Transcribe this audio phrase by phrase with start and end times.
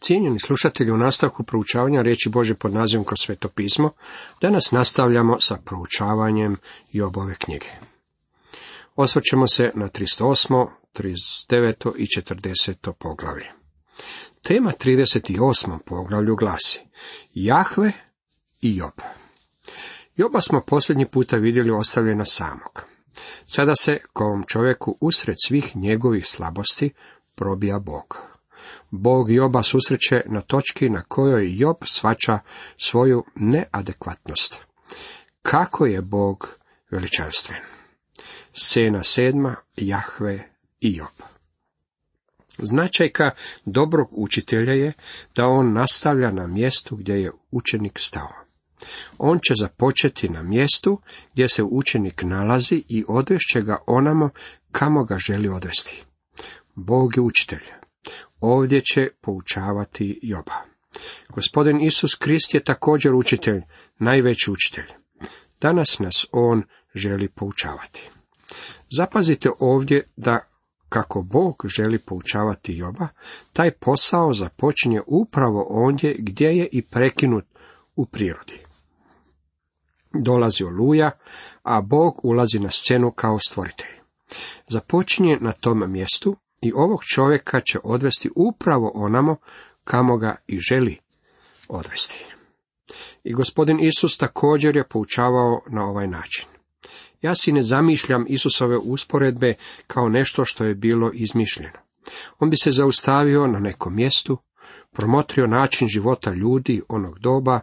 [0.00, 3.90] Cijenjeni slušatelji, u nastavku proučavanja riječi Bože pod nazivom kroz sveto pismo,
[4.40, 6.56] danas nastavljamo sa proučavanjem
[6.92, 7.66] Jobove knjige.
[8.96, 11.92] Osvrćemo se na 308., 39.
[11.96, 12.92] i 40.
[12.92, 13.52] poglavlje.
[14.42, 15.78] Tema 38.
[15.86, 16.80] poglavlju glasi
[17.34, 17.92] Jahve
[18.60, 18.92] i Job.
[20.16, 22.82] Joba smo posljednji puta vidjeli ostavljena samog.
[23.46, 26.90] Sada se ovom čovjeku usred svih njegovih slabosti
[27.34, 28.27] probija Bog.
[28.90, 32.38] Bog Joba susreće na točki na kojoj Job svača
[32.76, 34.62] svoju neadekvatnost.
[35.42, 36.48] Kako je Bog
[36.90, 37.58] veličanstven?
[38.52, 40.48] Scena sedma, Jahve
[40.80, 41.28] i Job.
[42.58, 43.30] Značajka
[43.64, 44.92] dobrog učitelja je
[45.36, 48.32] da on nastavlja na mjestu gdje je učenik stao.
[49.18, 51.00] On će započeti na mjestu
[51.32, 54.30] gdje se učenik nalazi i odvešće ga onamo
[54.72, 56.04] kamo ga želi odvesti.
[56.74, 57.64] Bog je učitelj.
[58.40, 60.54] Ovdje će poučavati Joba.
[61.28, 63.62] Gospodin Isus Krist je također učitelj,
[63.98, 64.86] najveći učitelj.
[65.60, 66.62] Danas nas on
[66.94, 68.10] želi poučavati.
[68.96, 70.48] Zapazite ovdje da
[70.88, 73.08] kako Bog želi poučavati Joba,
[73.52, 77.44] taj posao započinje upravo ondje gdje je i prekinut
[77.96, 78.60] u prirodi.
[80.12, 81.10] Dolazi oluja,
[81.62, 83.90] a Bog ulazi na scenu kao stvoritelj.
[84.68, 89.36] Započinje na tom mjestu i ovog čovjeka će odvesti upravo onamo
[89.84, 90.98] kamo ga i želi
[91.68, 92.24] odvesti.
[93.24, 96.46] I gospodin Isus također je poučavao na ovaj način.
[97.22, 99.54] Ja si ne zamišljam Isusove usporedbe
[99.86, 101.78] kao nešto što je bilo izmišljeno.
[102.38, 104.38] On bi se zaustavio na nekom mjestu,
[104.92, 107.60] promotrio način života ljudi onog doba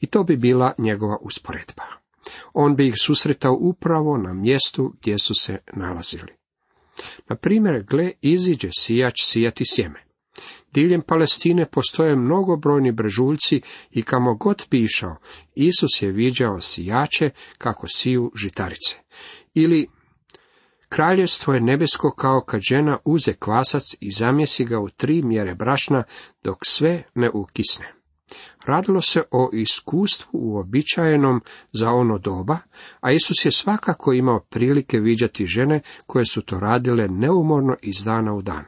[0.00, 1.84] i to bi bila njegova usporedba.
[2.52, 6.32] On bi ih susretao upravo na mjestu gdje su se nalazili.
[7.28, 10.04] Na primjer, gle, iziđe sijač sijati sjeme.
[10.72, 13.60] Diljem Palestine postoje mnogobrojni brežuljci
[13.90, 15.16] i kamo god bi išao,
[15.54, 18.96] Isus je viđao sijače kako siju žitarice.
[19.54, 19.88] Ili
[20.88, 26.04] Kraljevstvo je nebesko kao kad žena uze kvasac i zamjesi ga u tri mjere brašna
[26.42, 27.97] dok sve ne ukisne.
[28.68, 31.40] Radilo se o iskustvu uobičajenom
[31.72, 32.58] za ono doba,
[33.00, 38.34] a Isus je svakako imao prilike viđati žene koje su to radile neumorno iz dana
[38.34, 38.64] u dan.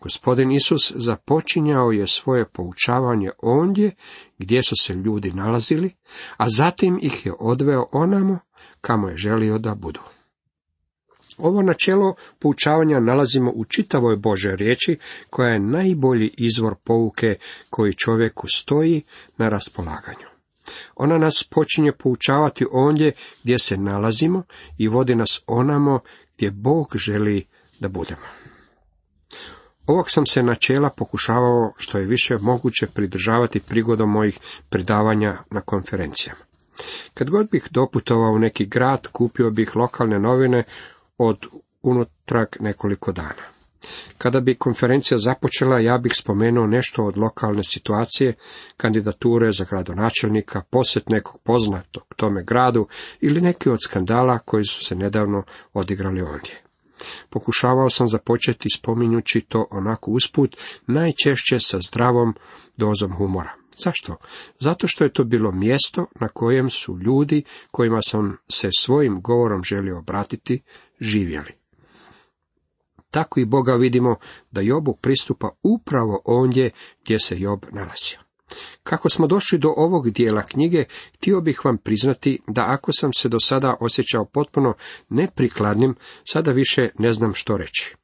[0.00, 3.94] Gospodin Isus započinjao je svoje poučavanje ondje
[4.38, 5.94] gdje su se ljudi nalazili,
[6.36, 8.38] a zatim ih je odveo onamo
[8.80, 10.00] kamo je želio da budu.
[11.38, 14.98] Ovo načelo poučavanja nalazimo u čitavoj Božoj riječi,
[15.30, 17.36] koja je najbolji izvor pouke
[17.70, 19.02] koji čovjeku stoji
[19.36, 20.26] na raspolaganju.
[20.96, 24.42] Ona nas počinje poučavati ondje gdje se nalazimo
[24.78, 26.00] i vodi nas onamo
[26.36, 27.46] gdje Bog želi
[27.80, 28.26] da budemo.
[29.86, 36.40] Ovog sam se načela pokušavao što je više moguće pridržavati prigodom mojih predavanja na konferencijama.
[37.14, 40.64] Kad god bih doputovao u neki grad, kupio bih lokalne novine
[41.18, 41.46] od
[41.82, 43.56] unutrag nekoliko dana.
[44.18, 48.34] Kada bi konferencija započela, ja bih spomenuo nešto od lokalne situacije,
[48.76, 52.86] kandidature za gradonačelnika, posjet nekog poznatog tome gradu
[53.20, 56.62] ili neki od skandala koji su se nedavno odigrali ondje.
[57.30, 60.56] Pokušavao sam započeti spominjući to onako usput,
[60.86, 62.34] najčešće sa zdravom
[62.76, 63.65] dozom humora.
[63.84, 64.16] Zašto?
[64.60, 69.64] Zato što je to bilo mjesto na kojem su ljudi kojima sam se svojim govorom
[69.64, 70.62] želio obratiti
[71.00, 71.52] živjeli.
[73.10, 74.16] Tako i Boga vidimo
[74.50, 76.70] da Jobu pristupa upravo ondje
[77.02, 78.18] gdje se Job nalazio.
[78.82, 80.84] Kako smo došli do ovog dijela knjige,
[81.14, 84.74] htio bih vam priznati da ako sam se do sada osjećao potpuno
[85.08, 85.94] neprikladnim,
[86.24, 87.96] sada više ne znam što reći.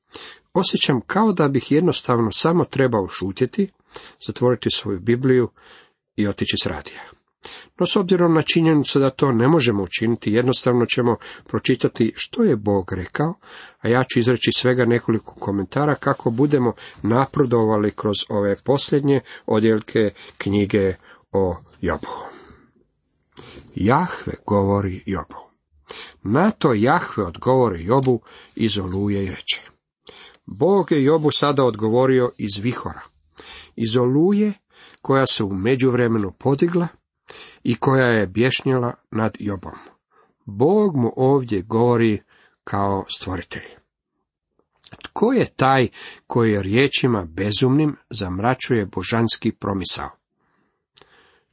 [0.55, 3.71] Osjećam kao da bih jednostavno samo trebao šutjeti,
[4.26, 5.48] zatvoriti svoju Bibliju
[6.16, 7.03] i otići s radija.
[7.78, 12.56] No s obzirom na činjenicu da to ne možemo učiniti, jednostavno ćemo pročitati što je
[12.56, 13.34] Bog rekao,
[13.78, 20.94] a ja ću izreći svega nekoliko komentara kako budemo napredovali kroz ove posljednje odjeljke knjige
[21.32, 22.32] o Jobu.
[23.75, 25.52] Jahve govori Jobu.
[26.22, 28.20] Na to Jahve odgovori Jobu
[28.56, 29.62] iz oluje i reče.
[30.46, 33.00] Bog je Jobu sada odgovorio iz vihora,
[33.76, 34.52] iz oluje
[35.02, 36.88] koja se u međuvremenu podigla
[37.62, 39.74] i koja je bješnjela nad Jobom.
[40.44, 42.22] Bog mu ovdje govori
[42.64, 43.82] kao stvoritelj.
[45.02, 45.88] Tko je taj
[46.26, 50.10] koji riječima bezumnim zamračuje božanski promisao?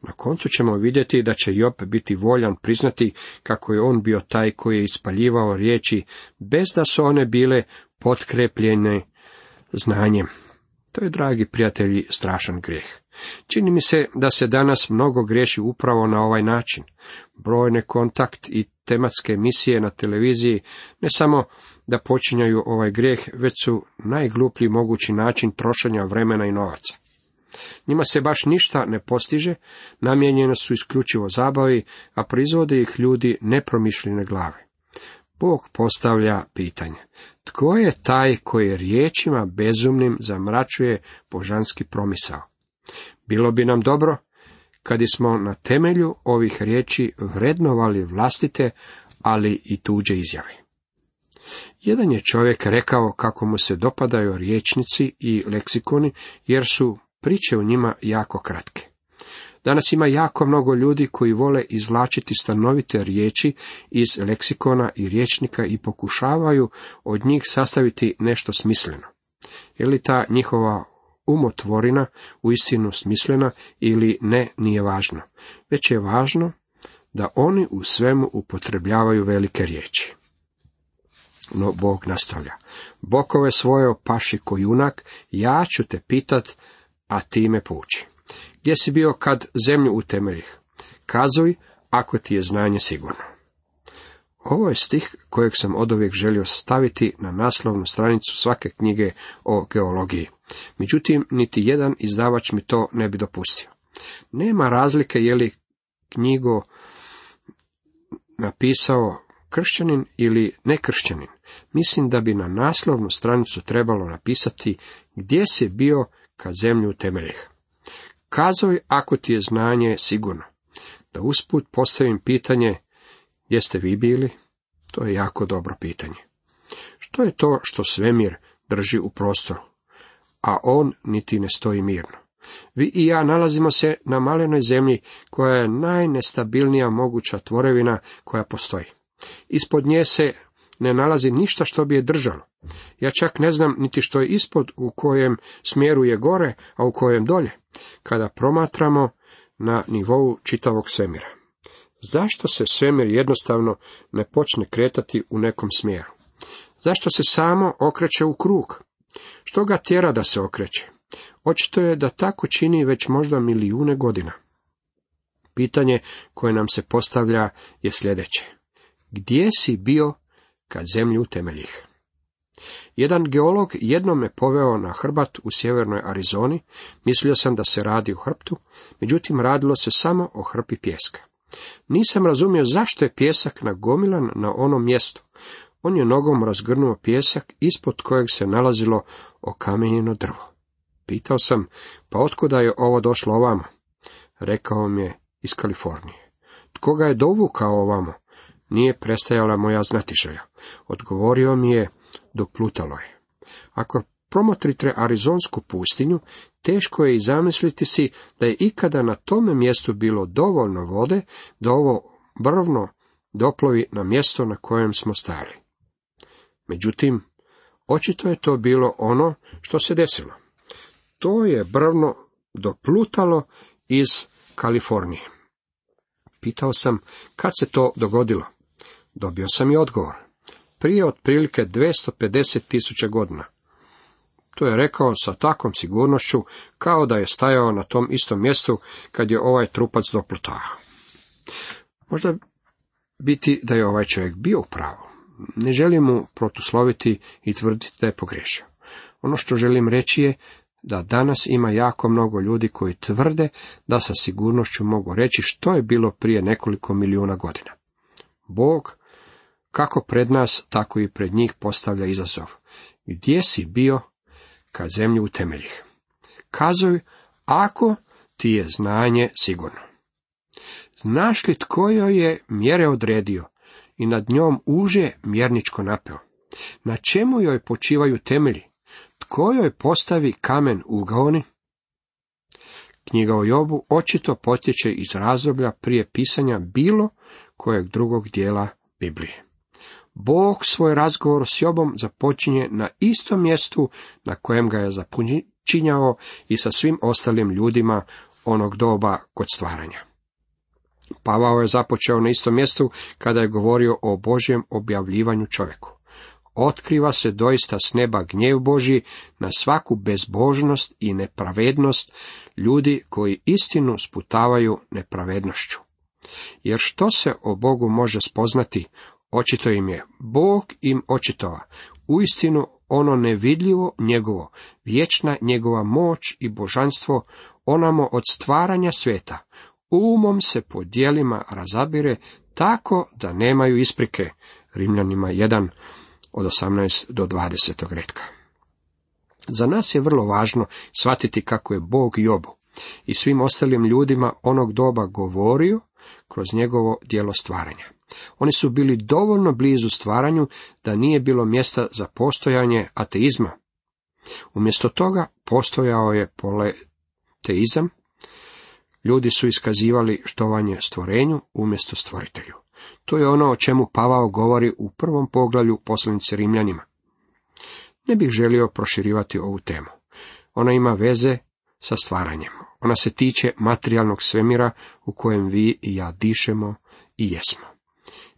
[0.02, 3.14] Na koncu ćemo vidjeti da će Job biti voljan priznati
[3.44, 6.04] kako je on bio taj koji je ispaljivao riječi
[6.40, 7.64] bez da su one bile
[8.00, 9.06] potkrepljene
[9.72, 10.28] znanjem.
[10.92, 12.86] To je, dragi prijatelji, strašan grijeh.
[13.48, 16.84] Čini mi se da se danas mnogo griješi upravo na ovaj način.
[17.36, 20.62] Brojne kontakt i tematske emisije na televiziji
[21.02, 21.44] ne samo
[21.88, 26.98] da počinjaju ovaj grijeh, već su najgluplji mogući način trošenja vremena i novaca.
[27.88, 29.56] Njima se baš ništa ne postiže,
[30.00, 34.66] namijenjene su isključivo zabavi, a proizvode ih ljudi nepromišljene glave.
[35.40, 37.00] Bog postavlja pitanje.
[37.50, 41.02] Tko je taj koji riječima bezumnim zamračuje
[41.32, 42.42] božanski promisao?
[43.26, 44.18] Bilo bi nam dobro
[44.84, 48.70] kad smo na temelju ovih riječi vrednovali vlastite,
[49.22, 50.54] ali i tuđe izjave.
[51.82, 56.14] Jedan je čovjek rekao kako mu se dopadaju riječnici i leksikoni,
[56.48, 58.88] jer su priče u njima jako kratke.
[59.64, 63.54] Danas ima jako mnogo ljudi koji vole izvlačiti stanovite riječi
[63.92, 66.70] iz leksikona i riječnika i pokušavaju
[67.04, 69.08] od njih sastaviti nešto smisleno.
[69.78, 70.84] Je li ta njihova
[71.28, 72.06] umotvorina
[72.42, 75.22] uistinu smislena ili ne, nije važno.
[75.70, 76.52] Već je važno
[77.14, 80.16] da oni u svemu upotrebljavaju velike riječi.
[81.54, 82.54] No Bog nastavlja.
[83.02, 86.58] Bokove svoje opaši ko junak, ja ću te pitat,
[87.08, 88.08] a ti me pouči.
[88.62, 90.58] Gdje si bio kad zemlju utemeljih?
[91.06, 91.56] Kazuj,
[91.90, 93.24] ako ti je znanje sigurno.
[94.44, 99.12] Ovo je stih kojeg sam odovijek želio staviti na naslovnu stranicu svake knjige
[99.44, 100.28] o geologiji.
[100.78, 103.70] Međutim, niti jedan izdavač mi to ne bi dopustio.
[104.32, 105.56] Nema razlike je li
[106.10, 106.62] knjigo
[108.38, 111.28] napisao kršćanin ili nekršćanin.
[111.74, 114.78] Mislim da bi na naslovnu stranicu trebalo napisati
[115.16, 116.06] gdje si bio
[116.38, 117.50] kad zemlju temeljih.
[118.30, 120.44] Kazuj ako ti je znanje sigurno.
[121.14, 122.76] Da usput postavim pitanje,
[123.46, 124.30] gdje ste vi bili?
[124.92, 126.16] To je jako dobro pitanje.
[127.00, 128.36] Što je to što svemir
[128.70, 129.60] drži u prostoru,
[130.42, 132.18] a on niti ne stoji mirno?
[132.76, 138.86] Vi i ja nalazimo se na malenoj zemlji koja je najnestabilnija moguća tvorevina koja postoji.
[139.48, 140.34] Ispod nje se
[140.80, 142.42] ne nalazi ništa što bi je držalo.
[143.00, 146.92] Ja čak ne znam niti što je ispod u kojem smjeru je gore, a u
[146.92, 147.52] kojem dolje,
[148.04, 149.10] kada promatramo
[149.58, 151.28] na nivou čitavog svemira.
[152.12, 153.76] Zašto se svemir jednostavno
[154.12, 156.12] ne počne kretati u nekom smjeru?
[156.84, 158.84] Zašto se samo okreće u krug?
[159.44, 160.90] Što ga tjera da se okreće?
[161.44, 164.32] Očito je da tako čini već možda milijune godina.
[165.54, 166.00] Pitanje
[166.34, 167.50] koje nam se postavlja
[167.82, 168.46] je sljedeće.
[169.12, 170.14] Gdje si bio
[170.68, 171.89] kad zemlju temeljih?
[172.96, 176.62] Jedan geolog jednom me poveo na hrbat u sjevernoj Arizoni,
[177.06, 178.58] mislio sam da se radi o hrptu,
[179.00, 181.22] međutim radilo se samo o hrpi pjeska.
[181.88, 185.24] Nisam razumio zašto je pjesak nagomilan na onom mjestu.
[185.82, 189.02] On je nogom razgrnuo pjesak ispod kojeg se nalazilo
[189.42, 190.50] okamenjeno drvo.
[191.06, 191.68] Pitao sam,
[192.10, 193.64] pa otkuda je ovo došlo ovamo?
[194.40, 196.32] Rekao mi je iz Kalifornije.
[196.74, 198.14] Tko ga je dovukao ovamo?
[198.70, 200.42] Nije prestajala moja znatiželja.
[200.88, 201.90] Odgovorio mi je,
[202.34, 203.20] doplutalo je.
[203.74, 206.20] Ako promotrite Arizonsku pustinju,
[206.62, 211.22] teško je i zamisliti si da je ikada na tome mjestu bilo dovoljno vode
[211.60, 212.88] da ovo brvno
[213.34, 215.54] doplovi na mjesto na kojem smo stali.
[216.68, 217.22] Međutim,
[217.88, 220.34] očito je to bilo ono što se desilo.
[221.18, 222.16] To je brvno
[222.54, 223.44] doplutalo
[223.88, 224.08] iz
[224.56, 225.22] Kalifornije.
[226.40, 227.00] Pitao sam
[227.36, 228.46] kad se to dogodilo.
[229.14, 230.29] Dobio sam i odgovor.
[230.80, 233.44] Prije otprilike 250 tisuća godina.
[234.56, 236.40] To je rekao sa takvom sigurnošću,
[236.78, 238.80] kao da je stajao na tom istom mjestu
[239.12, 240.60] kad je ovaj trupac doplutao.
[242.10, 242.34] Možda
[243.20, 245.04] biti da je ovaj čovjek bio u pravu.
[245.56, 248.66] Ne želim mu protusloviti i tvrditi da je pogriješio.
[249.22, 250.34] Ono što želim reći je
[250.84, 253.50] da danas ima jako mnogo ljudi koji tvrde
[253.88, 257.72] da sa sigurnošću mogu reći što je bilo prije nekoliko milijuna godina.
[258.48, 258.99] Bog,
[259.72, 262.52] kako pred nas, tako i pred njih postavlja izazov.
[263.06, 264.02] Gdje si bio
[264.72, 265.84] kad zemlju utemeljih?
[266.52, 267.00] Kazuj,
[267.46, 267.96] ako
[268.38, 269.80] ti je znanje sigurno.
[271.02, 273.46] Znaš li tko joj je mjere odredio
[273.98, 276.18] i nad njom uže mjerničko napeo?
[276.84, 278.64] Na čemu joj počivaju temelji?
[279.18, 281.44] Tko joj postavi kamen u gaoni?
[283.10, 287.10] Knjiga o Jobu očito potječe iz razdoblja prije pisanja bilo
[287.58, 288.68] kojeg drugog dijela
[289.00, 289.49] Biblije.
[290.22, 293.90] Bog svoj razgovor s Jobom započinje na istom mjestu
[294.26, 296.16] na kojem ga je započinjao
[296.48, 298.02] i sa svim ostalim ljudima
[298.46, 300.00] onog doba kod stvaranja.
[301.24, 305.90] Pavao je započeo na istom mjestu kada je govorio o Božjem objavljivanju čovjeku.
[306.56, 309.02] otkriva se doista s neba gnjev Boži
[309.40, 312.14] na svaku bezbožnost i nepravednost
[312.58, 315.80] ljudi koji istinu sputavaju nepravednošću.
[316.64, 318.86] Jer što se o Bogu može spoznati,
[319.32, 321.60] očito im je Bog im očitova,
[322.08, 324.52] uistinu ono nevidljivo njegovo,
[324.86, 327.26] vječna njegova moć i božanstvo,
[327.66, 329.38] onamo od stvaranja sveta,
[329.90, 332.16] umom se po dijelima razabire
[332.54, 334.30] tako da nemaju isprike.
[334.74, 335.70] Rimljanima 1
[336.32, 337.94] od 18 do 20.
[337.94, 338.24] redka.
[339.48, 340.66] Za nas je vrlo važno
[341.00, 342.56] shvatiti kako je Bog Jobu
[343.06, 345.80] i svim ostalim ljudima onog doba govorio
[346.28, 347.99] kroz njegovo djelo stvaranja.
[348.40, 350.48] Oni su bili dovoljno blizu stvaranju
[350.84, 353.52] da nije bilo mjesta za postojanje ateizma.
[354.54, 357.90] Umjesto toga postojao je poleteizam.
[359.04, 362.54] Ljudi su iskazivali štovanje stvorenju umjesto stvoritelju.
[363.06, 366.84] To je ono o čemu Pavao govori u prvom poglavlju poslanice Rimljanima.
[368.08, 369.88] Ne bih želio proširivati ovu temu.
[370.54, 371.38] Ona ima veze
[371.80, 372.52] sa stvaranjem.
[372.80, 374.72] Ona se tiče materijalnog svemira
[375.06, 376.76] u kojem vi i ja dišemo
[377.18, 377.79] i jesmo.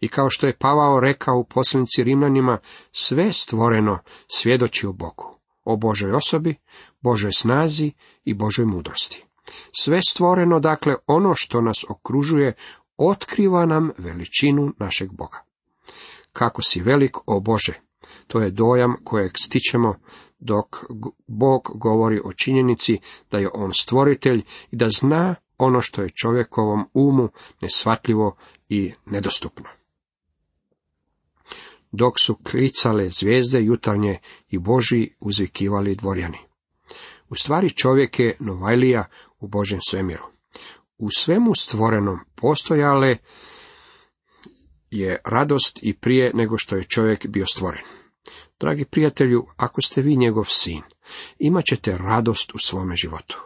[0.02, 2.58] I kao što je Pavao rekao u poslanici Rimljanima,
[2.92, 6.56] sve stvoreno svjedoči o Bogu, o Božoj osobi,
[7.02, 7.92] Božoj snazi
[8.26, 9.26] i Božoj mudrosti.
[9.80, 12.54] Sve stvoreno, dakle, ono što nas okružuje,
[12.98, 15.44] otkriva nam veličinu našeg Boga.
[16.34, 17.74] Kako si velik, o Bože,
[18.28, 19.96] to je dojam kojeg stičemo
[20.40, 20.86] dok
[21.28, 23.00] Bog govori o činjenici
[23.32, 27.30] da je On stvoritelj i da zna ono što je čovjekovom umu
[27.62, 28.36] nesvatljivo
[28.70, 29.81] i nedostupno.
[31.92, 34.20] Dok su klicale zvijezde jutarnje
[34.50, 36.38] i Boži uzvikivali dvorjani.
[37.30, 39.06] U stvari čovjek je Novajlija
[39.40, 40.24] u Božjem svemiru.
[40.98, 43.18] U svemu stvorenom postojale
[44.92, 47.84] je radost i prije nego što je čovjek bio stvoren.
[48.60, 50.82] Dragi prijatelju, ako ste vi njegov sin,
[51.40, 53.42] imat ćete radost u svome životu.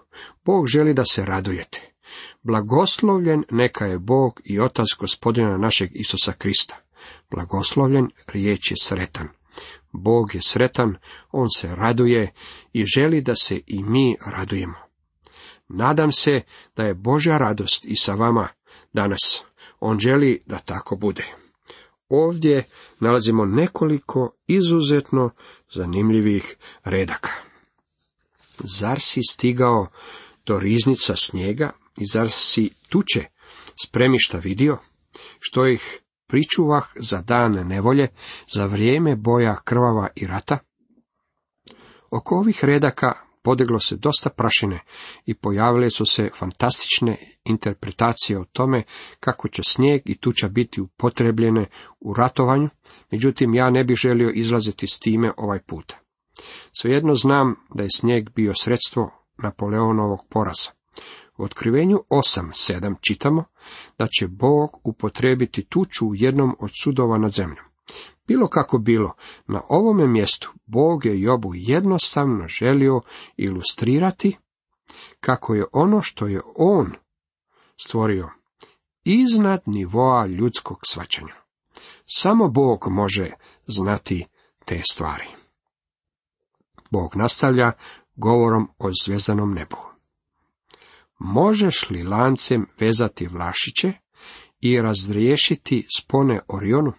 [0.46, 1.92] Bog želi da se radujete.
[2.44, 6.85] Blagoslovljen neka je Bog i Otac gospodina našeg Isusa Krista.
[7.32, 9.28] Blagoslovljen riječ je sretan.
[9.92, 10.96] Bog je sretan,
[11.32, 12.34] on se raduje
[12.74, 14.76] i želi da se i mi radujemo.
[15.68, 16.42] Nadam se
[16.76, 18.48] da je Božja radost i sa vama
[18.94, 19.44] danas.
[19.80, 21.26] On želi da tako bude.
[22.10, 22.66] Ovdje
[23.00, 25.30] nalazimo nekoliko izuzetno
[25.74, 27.32] zanimljivih redaka.
[28.60, 29.88] Zar si stigao
[30.46, 33.26] do riznica snijega i zar si tuče
[33.86, 34.78] spremišta vidio,
[35.40, 38.08] što ih pričuvah za dane nevolje,
[38.54, 40.58] za vrijeme boja krvava i rata?
[42.12, 43.14] Oko ovih redaka
[43.46, 44.80] podiglo se dosta prašine
[45.26, 48.84] i pojavile su se fantastične interpretacije o tome
[49.20, 51.66] kako će snijeg i tuča biti upotrebljene
[52.00, 52.70] u ratovanju,
[53.12, 55.94] međutim ja ne bih želio izlaziti s time ovaj put.
[56.80, 60.72] Svejedno znam da je snijeg bio sredstvo Napoleonovog poraza.
[61.38, 63.44] U otkrivenju 8.7 čitamo
[63.98, 67.66] da će Bog upotrebiti tuču u jednom od sudova nad zemljom.
[68.28, 69.14] Bilo kako bilo,
[69.48, 73.02] na ovome mjestu Bog je Jobu jednostavno želio
[73.38, 74.38] ilustrirati
[75.20, 76.94] kako je ono što je on
[77.82, 78.30] stvorio
[79.04, 81.34] iznad nivoa ljudskog svačanja.
[82.06, 83.32] Samo Bog može
[83.68, 84.26] znati
[84.66, 85.28] te stvari.
[86.92, 87.72] Bog nastavlja
[88.16, 89.95] govorom o zvjezdanom nebu.
[91.20, 93.94] Možeš li lancem vezati vlašiće
[94.60, 96.94] i razriješiti spone Orionu?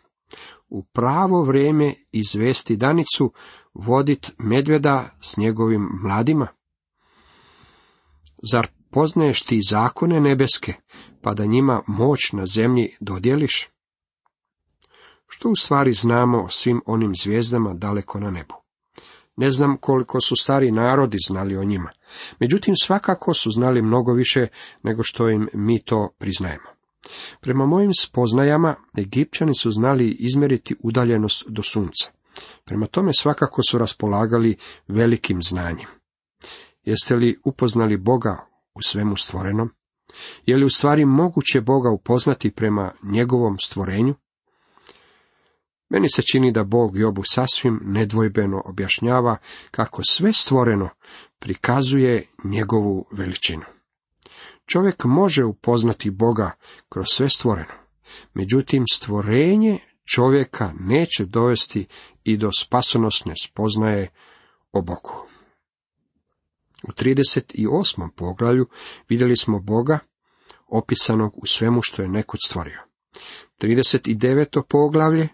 [0.68, 3.32] U pravo vrijeme izvesti danicu,
[3.74, 6.46] vodit medveda s njegovim mladima?
[8.52, 10.74] Zar poznaješ ti zakone nebeske,
[11.22, 13.68] pa da njima moć na zemlji dodjeliš?
[15.26, 18.54] Što u stvari znamo o svim onim zvijezdama daleko na nebu?
[19.36, 21.90] Ne znam koliko su stari narodi znali o njima,
[22.40, 24.46] međutim svakako su znali mnogo više
[24.82, 26.76] nego što im mi to priznajemo.
[27.40, 32.10] Prema mojim spoznajama, Egipćani su znali izmjeriti udaljenost do sunca.
[32.64, 34.56] Prema tome svakako su raspolagali
[34.88, 35.88] velikim znanjem.
[36.84, 39.70] Jeste li upoznali Boga u svemu stvorenom?
[40.46, 44.14] Je li u stvari moguće Boga upoznati prema njegovom stvorenju?
[45.88, 49.36] Meni se čini da Bog Jobu sasvim nedvojbeno objašnjava
[49.70, 50.88] kako sve stvoreno
[51.38, 53.64] prikazuje njegovu veličinu.
[54.66, 56.50] Čovjek može upoznati Boga
[56.88, 57.72] kroz sve stvoreno,
[58.34, 59.78] međutim stvorenje
[60.14, 61.86] čovjeka neće dovesti
[62.24, 64.08] i do spasonosne spoznaje
[64.72, 65.26] o Bogu.
[66.88, 68.10] U 38.
[68.16, 68.66] poglavlju
[69.08, 69.98] vidjeli smo Boga
[70.66, 72.80] opisanog u svemu što je nekud stvorio.
[73.60, 74.62] 39.
[74.68, 75.28] poglavlje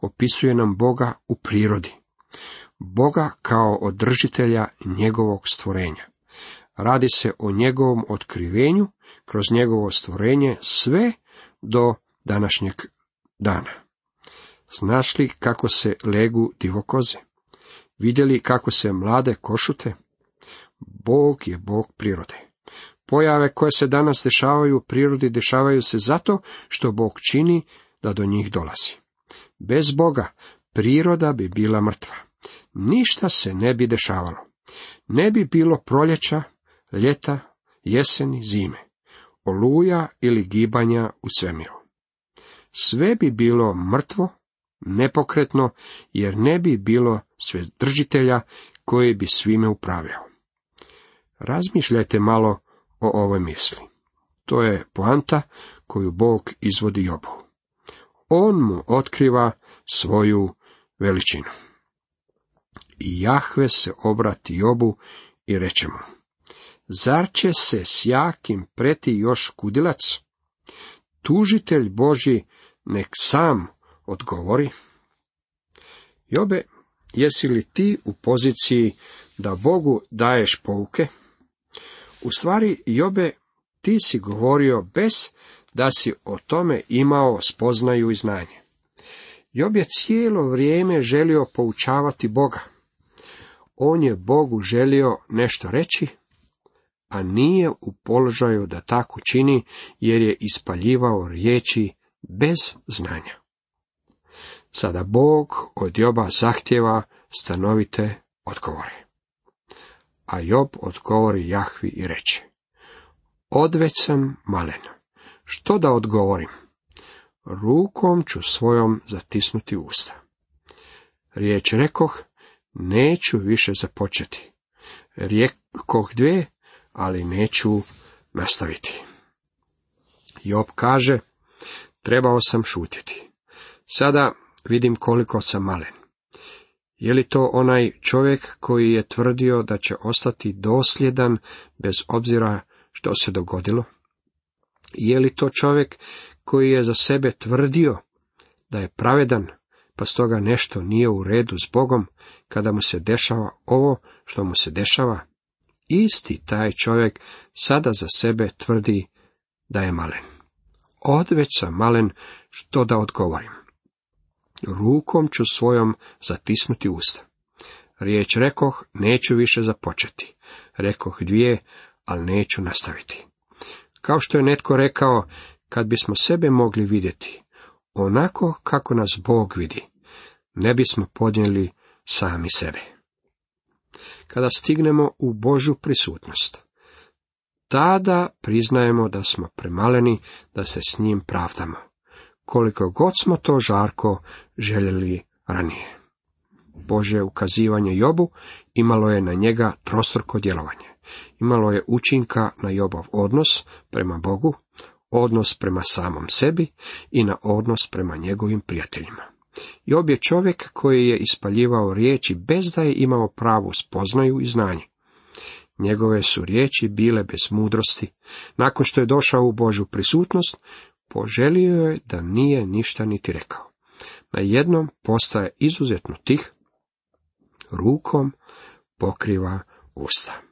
[0.00, 1.94] opisuje nam Boga u prirodi.
[2.78, 6.04] Boga kao održitelja njegovog stvorenja.
[6.76, 8.88] Radi se o njegovom otkrivenju
[9.24, 11.12] kroz njegovo stvorenje sve
[11.62, 12.74] do današnjeg
[13.38, 13.70] dana.
[14.78, 17.18] Znaš li kako se legu divokoze?
[17.98, 19.94] Vidjeli kako se mlade košute?
[20.80, 22.34] Bog je Bog prirode.
[23.06, 26.38] Pojave koje se danas dešavaju u prirodi dešavaju se zato
[26.68, 27.62] što Bog čini
[28.02, 29.01] da do njih dolazi.
[29.68, 30.32] Bez Boga
[30.72, 32.14] priroda bi bila mrtva.
[32.72, 34.36] Ništa se ne bi dešavalo.
[35.08, 36.42] Ne bi bilo proljeća,
[36.92, 37.38] ljeta,
[37.82, 38.78] jeseni, zime,
[39.44, 41.74] oluja ili gibanja u svemiru.
[42.72, 44.28] Sve bi bilo mrtvo,
[44.80, 45.70] nepokretno,
[46.12, 48.40] jer ne bi bilo svedržitelja
[48.84, 50.24] koji bi svime upravljao.
[51.38, 52.58] Razmišljajte malo
[53.00, 53.78] o ovoj misli.
[54.44, 55.42] To je poanta
[55.86, 57.41] koju Bog izvodi Jobu.
[58.34, 59.50] On mu otkriva
[59.92, 60.54] svoju
[60.98, 61.50] veličinu.
[62.98, 64.96] I Jahve se obrati Jobu
[65.46, 65.98] i reče mu,
[66.88, 69.98] zar će se s jakim preti još kudilac?
[71.22, 72.44] Tužitelj Boži
[72.84, 73.66] nek sam
[74.06, 74.70] odgovori.
[76.28, 76.62] Jobe,
[77.14, 78.92] jesi li ti u poziciji
[79.38, 81.06] da Bogu daješ pouke?
[82.22, 83.30] U stvari, Jobe,
[83.80, 85.28] ti si govorio bez
[85.72, 88.62] da si o tome imao spoznaju i znanje.
[89.52, 92.60] Job je cijelo vrijeme želio poučavati Boga.
[93.76, 96.06] On je Bogu želio nešto reći,
[97.08, 99.64] a nije u položaju da tako čini,
[100.00, 103.42] jer je ispaljivao riječi bez znanja.
[104.70, 108.14] Sada Bog od Joba zahtjeva stanovite
[108.44, 109.06] odgovore.
[110.26, 112.42] A Job odgovori Jahvi i reče,
[113.50, 114.80] odveć sam malen,
[115.54, 116.48] što da odgovorim?
[117.44, 120.14] Rukom ću svojom zatisnuti usta.
[121.34, 122.18] Riječ rekoh,
[122.72, 124.52] neću više započeti.
[125.16, 126.46] Rijekoh dvije,
[126.92, 127.80] ali neću
[128.32, 129.02] nastaviti.
[130.44, 131.18] Job kaže,
[132.02, 133.30] trebao sam šutiti.
[133.86, 134.32] Sada
[134.64, 135.94] vidim koliko sam malen.
[136.96, 141.38] Je li to onaj čovjek koji je tvrdio da će ostati dosljedan
[141.78, 142.60] bez obzira
[142.92, 143.84] što se dogodilo?
[144.94, 145.98] Je li to čovjek
[146.44, 147.98] koji je za sebe tvrdio
[148.70, 149.46] da je pravedan,
[149.96, 152.06] pa stoga nešto nije u redu s Bogom
[152.48, 155.20] kada mu se dešava ovo što mu se dešava?
[155.88, 157.20] Isti taj čovjek
[157.54, 159.06] sada za sebe tvrdi
[159.68, 160.22] da je malen.
[161.00, 162.10] Odveć sam malen
[162.50, 163.52] što da odgovorim.
[164.62, 165.94] Rukom ću svojom
[166.28, 167.24] zatisnuti usta.
[167.98, 170.34] Riječ rekoh, neću više započeti.
[170.76, 171.58] Rekoh dvije,
[172.04, 173.26] ali neću nastaviti.
[174.02, 175.26] Kao što je netko rekao,
[175.68, 177.42] kad bismo sebe mogli vidjeti,
[177.94, 179.84] onako kako nas Bog vidi,
[180.54, 181.70] ne bismo podnijeli
[182.04, 182.80] sami sebe.
[184.26, 186.62] Kada stignemo u Božu prisutnost,
[187.68, 190.18] tada priznajemo da smo premaleni
[190.54, 191.76] da se s njim pravdamo,
[192.44, 194.22] koliko god smo to žarko
[194.58, 195.98] željeli ranije.
[196.74, 198.30] Bože ukazivanje Jobu
[198.74, 200.91] imalo je na njega trostruko djelovanje.
[201.42, 204.54] Imalo je učinka na Jobov odnos prema Bogu,
[205.10, 206.66] odnos prema samom sebi
[207.10, 209.22] i na odnos prema njegovim prijateljima.
[209.86, 214.82] Job je čovjek koji je ispaljivao riječi bez da je imao pravu spoznaju i znanje.
[215.78, 218.12] Njegove su riječi bile bez mudrosti.
[218.56, 220.56] Nakon što je došao u Božu prisutnost,
[221.08, 223.70] poželio je da nije ništa niti rekao.
[224.32, 226.52] Na jednom postaje izuzetno tih,
[227.70, 228.32] rukom
[228.98, 229.60] pokriva
[229.94, 230.51] usta.